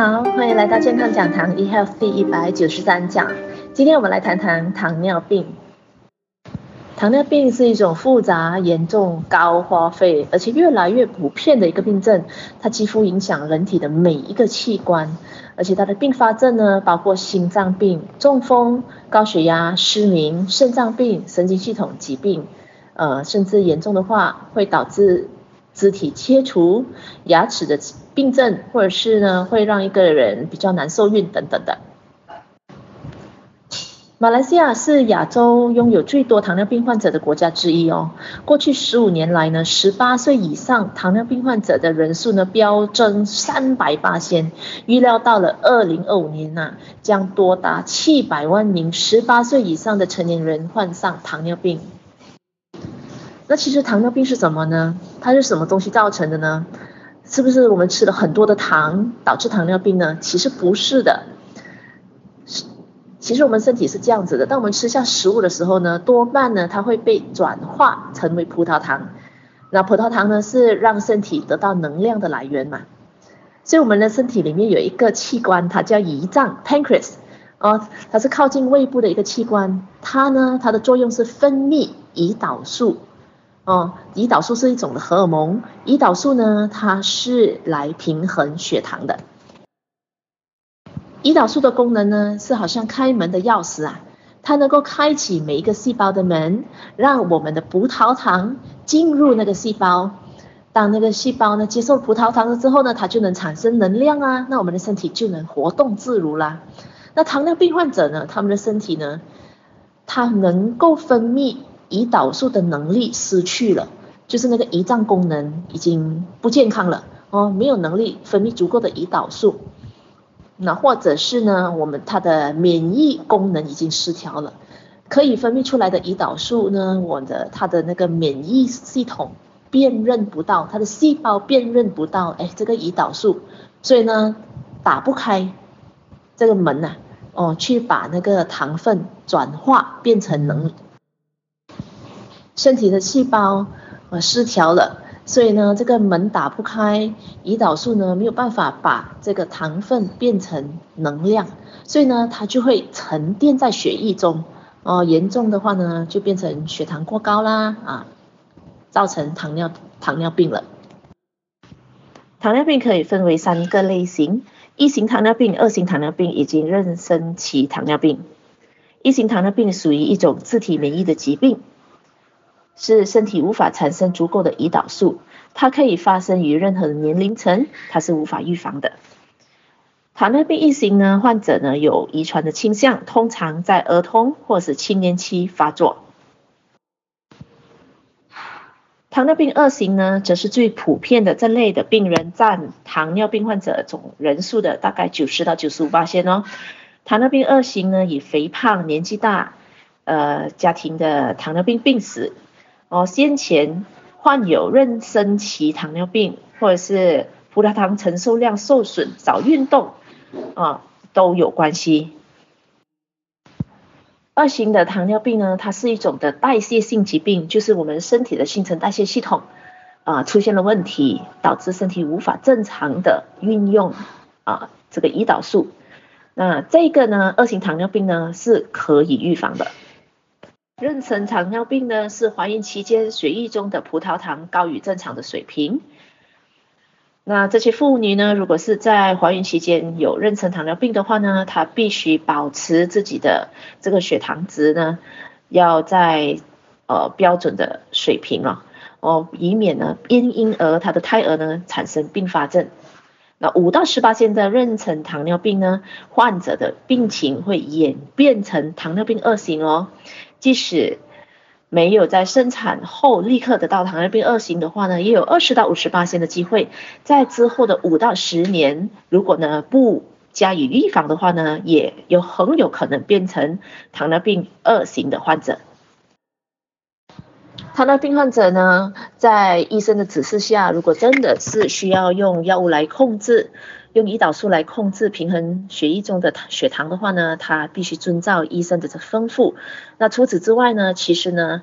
[0.00, 3.30] 好，欢迎来到健康讲堂 eHealth 第一百九十三讲。
[3.74, 5.48] 今天我们来谈谈糖尿病。
[6.96, 12.24] 糖尿病是一种复杂、严重、高花费，而且越来越普遍的一个病症。
[12.60, 15.18] 它几乎影响人体的每一个器官，
[15.56, 22.46] 而且它的并发症呢，包括心脏病、中风、高血压、失明、肾脏病、神经系统疾病，
[22.94, 25.28] 呃，甚至严重的话会导致。
[25.74, 26.86] 肢体切除、
[27.24, 27.78] 牙齿的
[28.14, 31.78] 病症，或者是呢，会让一个人比较难受孕等等的。
[34.22, 38.10] 马来西亚是亚洲拥有最多糖尿病患者的国家之一哦。
[38.44, 44.52] 过去十五年来呢，十八岁以上糖尿病患者的人数呢飙增三百八千，
[44.84, 51.80] 预料到了二零二五年呐、将多达七百万名十八岁以上的成年人患上糖尿病。
[53.46, 54.96] 那其实糖尿病是什么呢？
[55.20, 56.66] 它是什么东西造成的呢？
[57.24, 60.18] 是不是我们吃了很多的糖导致糖尿病呢？
[60.20, 61.22] 其实不是的。
[63.20, 69.10] 其实我们身体是这样子的，当我们吃下食物的时候呢，多半呢它会被转化成为葡萄糖。
[69.70, 72.80] 那葡萄糖呢是让身体得到能量的来源嘛。
[73.62, 77.12] 所以我们的身体里面有一个器官，它叫胰脏 （pancreas），
[77.58, 79.86] 哦，它是靠近胃部的一个器官。
[80.00, 82.96] 它呢，它的作用是分泌胰岛素。
[83.70, 85.62] 哦，胰岛素是一种的荷尔蒙。
[85.86, 89.20] 胰岛素呢，它是来平衡血糖的。
[91.22, 94.00] 胰岛素的功能呢，是好像开门的钥匙啊，
[94.42, 96.64] 它能够开启每一个细胞的门，
[96.96, 100.10] 让我们的葡萄糖进入那个细胞。
[100.72, 106.62] 当那个细胞呢接受葡萄糖了之后呢，它就能产生能量啊，那我们的身体就能活动自如啦。
[107.14, 109.20] 那糖尿病患者呢，他们的身体呢，
[110.06, 111.58] 它能够分泌。
[111.90, 113.88] 胰岛素的能力失去了，
[114.28, 119.60] 就是那个胰脏功能已经不健康了哦，没有能力分泌足够的胰岛素。
[120.56, 124.52] 那或者是呢，我们它的免疫功能已经失调了，
[125.08, 129.32] 可以分泌出来的胰岛素呢，我的它的那个免疫系统
[129.70, 133.40] 辨认不到，它的细胞辨认不到，哎，这个胰岛素，
[133.82, 134.36] 所以呢，
[134.82, 135.52] 打不开
[136.36, 136.96] 这个门呐、
[137.32, 140.72] 哦，去把那个糖分转化变成能。
[142.56, 143.66] 身体的细胞
[144.10, 151.46] 呃失调了，所以呢，这个门打不开，胰岛素呢没有办法把这个糖分变成能量，
[151.84, 154.44] 所以呢，它就会沉淀在血液中，
[154.82, 158.06] 哦，严重的话呢，就变成血糖过高啦，啊，
[158.90, 160.64] 造成糖尿糖尿病了。
[162.40, 164.42] 糖尿病可以分为三个类型：
[164.76, 168.24] 一型糖尿病、二型糖尿病以及妊娠期糖尿病。
[169.02, 171.60] 一型糖尿病属于一种自体免疫的疾病。
[172.80, 175.20] 是身体无法产生足够的胰岛素，
[175.52, 178.92] 它可以发生于任何的年龄层，它是无法预防的。
[180.14, 186.04] 糖尿病一型呢，患者呢有遗传的倾向，通常在儿童或是青年期发作。
[189.10, 196.44] 糖尿病二型呢，则是最普遍的这类的病人，占糖尿病患者总人数的大概九十到九十五%哦。
[197.04, 199.52] 糖尿病二型呢，以肥胖、年纪大、
[200.04, 202.32] 呃家庭的糖尿病病史。
[202.90, 203.86] 哦，先前
[204.18, 209.90] 患有妊娠期糖尿病，或者是葡萄糖承受量受损、少运动，
[210.54, 212.10] 啊，都有关系。
[214.34, 219.42] 二型的糖尿病呢，它是一种的代谢性疾病，就是我们身体的新陈代谢系统
[220.02, 223.94] 啊出现了问题，导致身体无法正常的运用
[224.42, 225.68] 啊这个胰岛素。
[226.34, 229.68] 那这个呢，二型糖尿病呢是可以预防的。
[230.80, 235.82] 妊娠糖尿病呢，是怀孕期间血液中的葡萄糖高于正常的水平。
[237.22, 243.50] 那这些妇女呢，如果是在怀孕期间有妊娠糖尿病的话呢，她必须保持自己的
[243.82, 244.98] 这个血糖值呢，
[245.50, 246.38] 要在
[246.86, 248.64] 呃标准的水平啊，
[249.00, 252.68] 哦，以免呢因婴儿她的胎儿呢产生并发症。
[253.36, 259.88] 那五到十八岁的妊娠糖尿病呢，患者的病情会演变成糖尿病二型哦。
[260.40, 260.98] 即使
[261.68, 266.68] 没有在生产后立刻得到糖尿病二型的话呢，也有二十到五十八%的机会，
[267.04, 273.60] 在之后的五到十年，如果呢不加以预防的话呢，也有很有可能变成
[273.92, 275.58] 糖尿病二型的患者。
[277.72, 283.50] 糖尿病患者呢，在医生的指示下，如果真的是需要用药物来控制。
[283.92, 289.54] 用胰岛素来控制平衡血液中的血糖的话呢，他必须遵照医生的这吩咐。
[289.98, 291.62] 那除此之外呢，其实呢，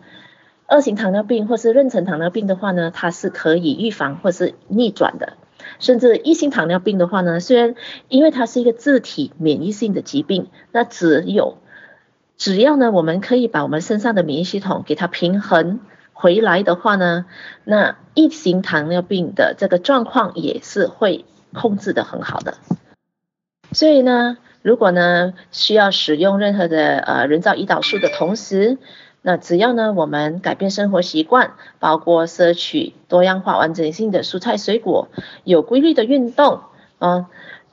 [0.66, 5.34] 二型糖尿病或是妊娠糖尿病的话呢，它是可以预防或是逆转的。
[5.80, 7.76] 甚至一型糖尿病的话呢，虽然
[8.10, 11.58] 因为它是一个自体免疫性的疾病，那只有
[12.36, 15.80] 只要呢，我们可以把我们身上的免疫系统给它平衡
[16.14, 17.26] 回来的话呢，
[17.64, 22.58] 那一型糖尿病的这个状况也是会控制得很好的。
[23.72, 28.78] 所以呢，如果呢需要使用任何的呃人造胰岛素的同时，
[29.22, 35.10] 那只要呢我们改变生活习惯，包括摄取多样化完整性的蔬菜水果，
[35.44, 36.62] 有规律的运动，
[37.00, 37.26] 嗯，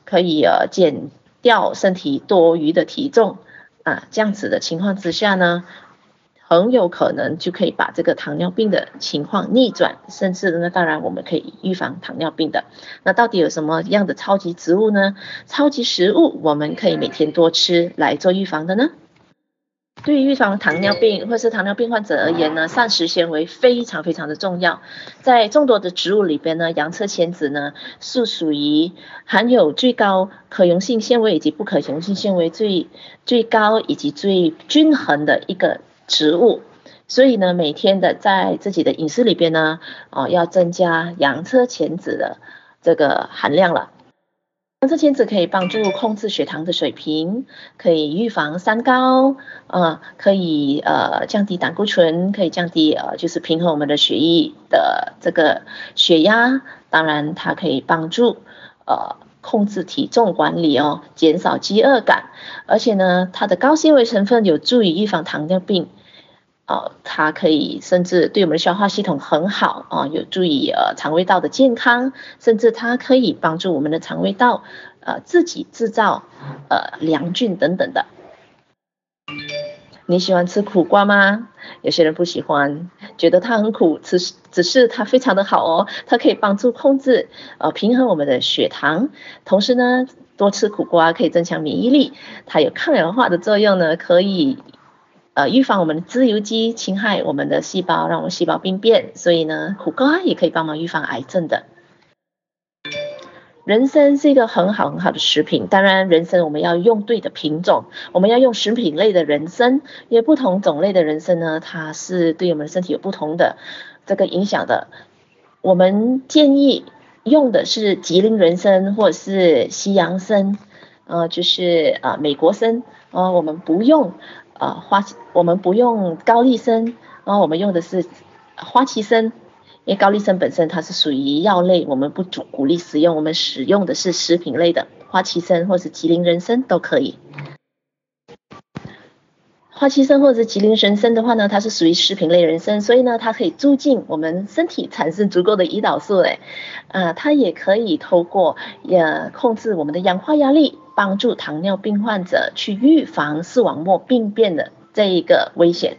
[0.05, 1.11] 可以呃减
[1.43, 3.39] 掉身体多余的体重
[3.85, 5.65] 啊，这样子的情况之下呢。
[6.63, 12.65] 很有可能就可以把这个糖尿病的情况逆转，甚至呢，当然我们可以预防糖尿病的。
[13.03, 15.17] 那到底有什么样的超级植物呢？
[15.47, 18.91] 超级食物我们可以每天多吃来做预防的呢？
[20.05, 24.83] 对于预防糖尿病或是糖尿病患者而言呢，膳食纤维非常非常的重要。
[25.23, 28.93] 在众多的植物里边呢，洋车前子呢是属于
[29.25, 32.89] 含有最高可溶性纤维以及不可溶性纤维最
[33.25, 35.81] 最高以及最均衡的一个。
[36.07, 36.63] 植物，
[37.09, 39.81] 所以呢，每天的在自己的饮食里边呢，
[40.11, 42.39] 哦，要增加洋车前子的
[42.83, 43.91] 这个含量了。
[44.81, 47.47] 洋车前子可以帮助控制血糖的水平，
[47.79, 49.37] 可以预防三高，
[49.67, 55.63] 呃，可以呃降低胆固醇，可以降低呃就是平衡我们的血液的这个
[55.95, 56.61] 血压。
[56.91, 58.43] 当然，它可以帮助
[58.87, 62.31] 呃控制体重管理哦，减少饥饿感，
[62.67, 65.89] 而且呢，它的高纤维成分有助于预防糖尿病。
[66.67, 74.65] 哦，它可以甚至对我们的消化系统很好啊，有助于呃肠胃道的健康，甚至它可以帮助我们的肠胃道
[75.01, 76.23] 呃自己制造
[76.71, 78.07] 呃良菌等等的。
[80.07, 81.49] 你喜欢吃苦瓜吗？
[81.83, 87.29] 有些人不喜欢，觉得它很苦，只是只是它非常的好哦，它可以帮助控制
[87.59, 89.09] 呃平衡我们的血糖，
[89.45, 90.07] 同时呢，
[90.37, 92.13] 多吃苦瓜可以增强免疫力，
[92.47, 94.59] 它有抗氧化的作用呢，可以。
[95.37, 99.17] 呃，预防我们的自由基侵害我们的细胞，让我们细胞病变。
[99.17, 101.65] 所以呢，苦瓜也可以帮忙预防癌症的。
[103.65, 113.57] 人参是一个很好很好的食品，当然人参我们要用对的品种，我们要用食品类的人参，因为不同种类的人参呢，它是对我们身体有不同的
[114.07, 114.89] 这个影响的。
[115.63, 116.85] 我们建议
[117.23, 120.59] 用的是吉林人参或者是西洋参，
[121.07, 124.13] 呃，就是呃美国参，呃，我们不用。
[124.57, 126.85] 呃，花我们不用高丽参，
[127.25, 128.07] 然后我们用的是
[128.55, 129.33] 花旗参，
[129.85, 137.19] 因为高丽参本身它是属于药类，我们不主鼓励使用，我们使用的是食品类的花旗参或是吉林人参都可以。
[139.71, 146.39] 花旗参或者是吉林人参的话呢，它是属于食品类人参，所以呢，它可以促进我们身体产生足够的胰岛素嘞，
[146.89, 148.57] 呃，它也可以透过
[148.89, 150.79] 呃控制我们的氧化压力。
[150.97, 155.97] 帮助糖尿病患者去预防视网膜病变的这一个危险。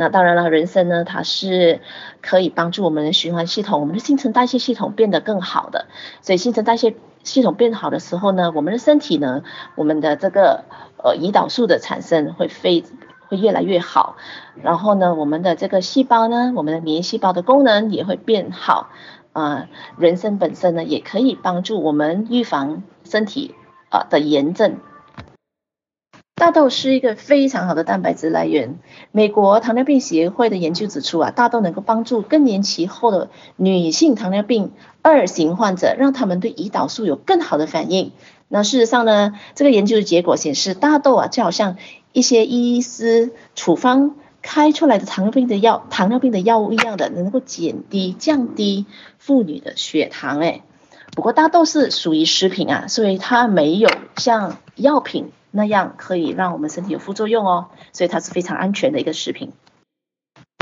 [0.00, 1.82] 那当然了，人参呢，它是
[2.22, 5.88] 可以帮助我们的循环系统、我们的新陈代谢系统变得更好的。
[6.22, 9.42] 所以新陈代谢系统变好的时候呢，我们的身体呢，
[9.74, 10.64] 我们的这个
[11.04, 12.82] 呃胰岛素的产生会非
[13.28, 14.16] 会越来越好。
[14.62, 18.88] 然后呢，我们的这个细胞呢，我们的免疫细胞的功能也会变好。
[19.34, 23.54] 啊、人参本身呢，也可以帮助我们预防身体。
[23.90, 24.78] 啊的炎症，
[26.40, 28.78] 大豆是一个非常好的蛋白质来源。
[29.12, 38.12] 美国糖尿病协会的研究指出啊，大豆能够帮助更年期后的女性糖尿病二型患者，让他们对胰岛素有更好的反应。
[38.48, 41.76] 那事实上呢，这个研究的结果显示，大豆啊就好像
[42.14, 48.86] 一些医师处方开出来的糖尿病的药、糖尿病的药物一样的，能够减低、降低
[49.18, 50.40] 妇女的血糖。
[50.40, 50.62] 哎。
[51.14, 59.52] 不过大豆是属于食品啊，所以它没有像药品那样可以让我们身体有副作用哦，所以它是非常安全的一个食品。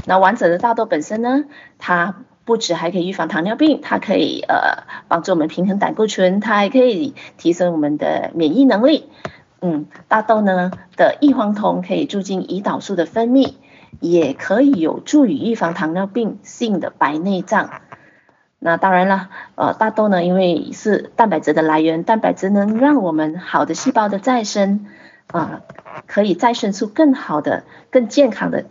[0.07, 1.45] 那完整的大豆本身呢，
[1.78, 9.11] 它不止还可以预防糖尿病，它可以呃帮助我们平衡胆固醇，它还可以提升我们的免疫能力。
[9.61, 13.54] 嗯，大豆呢的异黄酮可以促进胰岛素的分泌，
[14.00, 17.83] 也可以有助于预防糖尿病性的白内障。
[18.60, 24.86] 那当然了，呃，大豆呢，因为是蛋白质的来源，蛋白质能让我们好的细胞的再生，
[25.28, 28.64] 啊、呃，可以再生出更好的、更健康的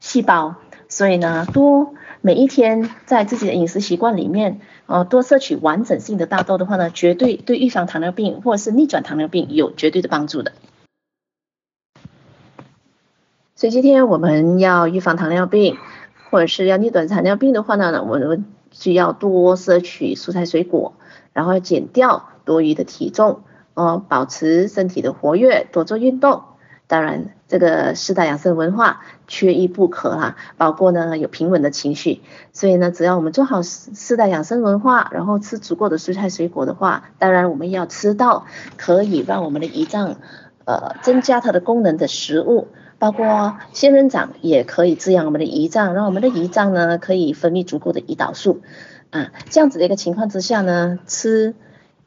[0.00, 0.56] 细胞。
[0.88, 10.50] 所以呢，多每一天在自己的饮食习惯里面，呃，多摄取完整性的大豆的话呢，绝对对预防糖尿病或者是逆转糖尿病有绝对的帮助的。
[13.54, 15.78] 所以今天我们要预防糖尿病，
[16.30, 18.44] 或者是要逆转糖尿病的话呢，我们。
[18.74, 20.92] 需要多摄取蔬菜水果，
[21.32, 23.40] 然后减掉多余的体重，
[23.72, 26.42] 哦，保持身体的活跃，多做运动。
[26.86, 32.20] 当然，这个四大养生文化缺一不可啊，包括呢有平稳的情绪。
[32.52, 38.44] 所以呢，只要我们做好四四大养生文化，然后吃足够的蔬菜水果的话，当然我们要吃到
[38.76, 40.16] 可以让我们的胰脏
[40.66, 42.68] 呃增加它的功能的食物。
[43.04, 48.62] 包括仙人掌也可以滋养我们的胰脏，让我们的胰脏呢可以分泌足够的胰岛素
[49.10, 49.30] 啊。
[49.50, 51.54] 这样子的一个情况之下呢，吃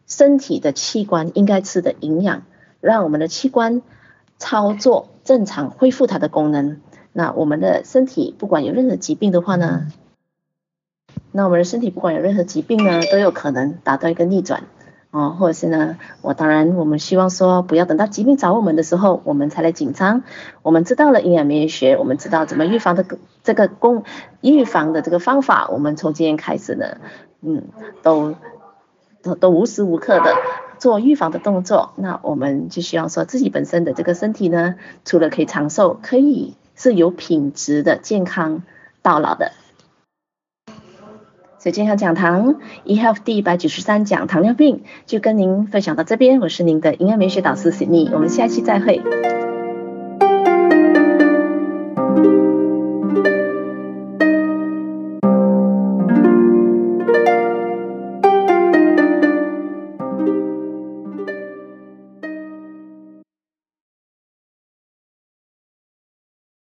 [0.08, 2.42] 身体的器官应该吃的营养，
[2.82, 3.84] 让我们的器官
[4.40, 6.82] 操作正常，恢复它的功能。
[7.14, 9.92] 那我们的身体不管有任何疾病的话呢，
[11.32, 14.64] 那我们的身体不管有任何疾病呢，都有可能达到一个逆转。
[15.18, 20.22] 哦，或者是呢，我当然我们希望说，不要等到疾病找我们的时候，我们才来紧张。
[20.62, 23.04] 我们知道了营养免疫学，我们知道怎么预防的
[23.44, 24.04] 这个工
[24.42, 26.98] 预防的这个方法，我们从今天开始呢，
[27.42, 27.64] 嗯，
[28.04, 28.36] 都
[29.24, 30.36] 都都无时无刻的
[30.78, 31.94] 做预防的动作。
[31.96, 38.62] 那我们就希望说自己本身的这个身体呢，除了可以长寿，可以是有品质的健康
[39.02, 39.54] 到老的。
[41.72, 42.56] 健康讲堂
[42.86, 46.40] eHealth 第一百九十三讲糖尿病，就跟您分享到这边。
[46.40, 49.02] 我是您的营养美学导师 Sidney，我们下期再会。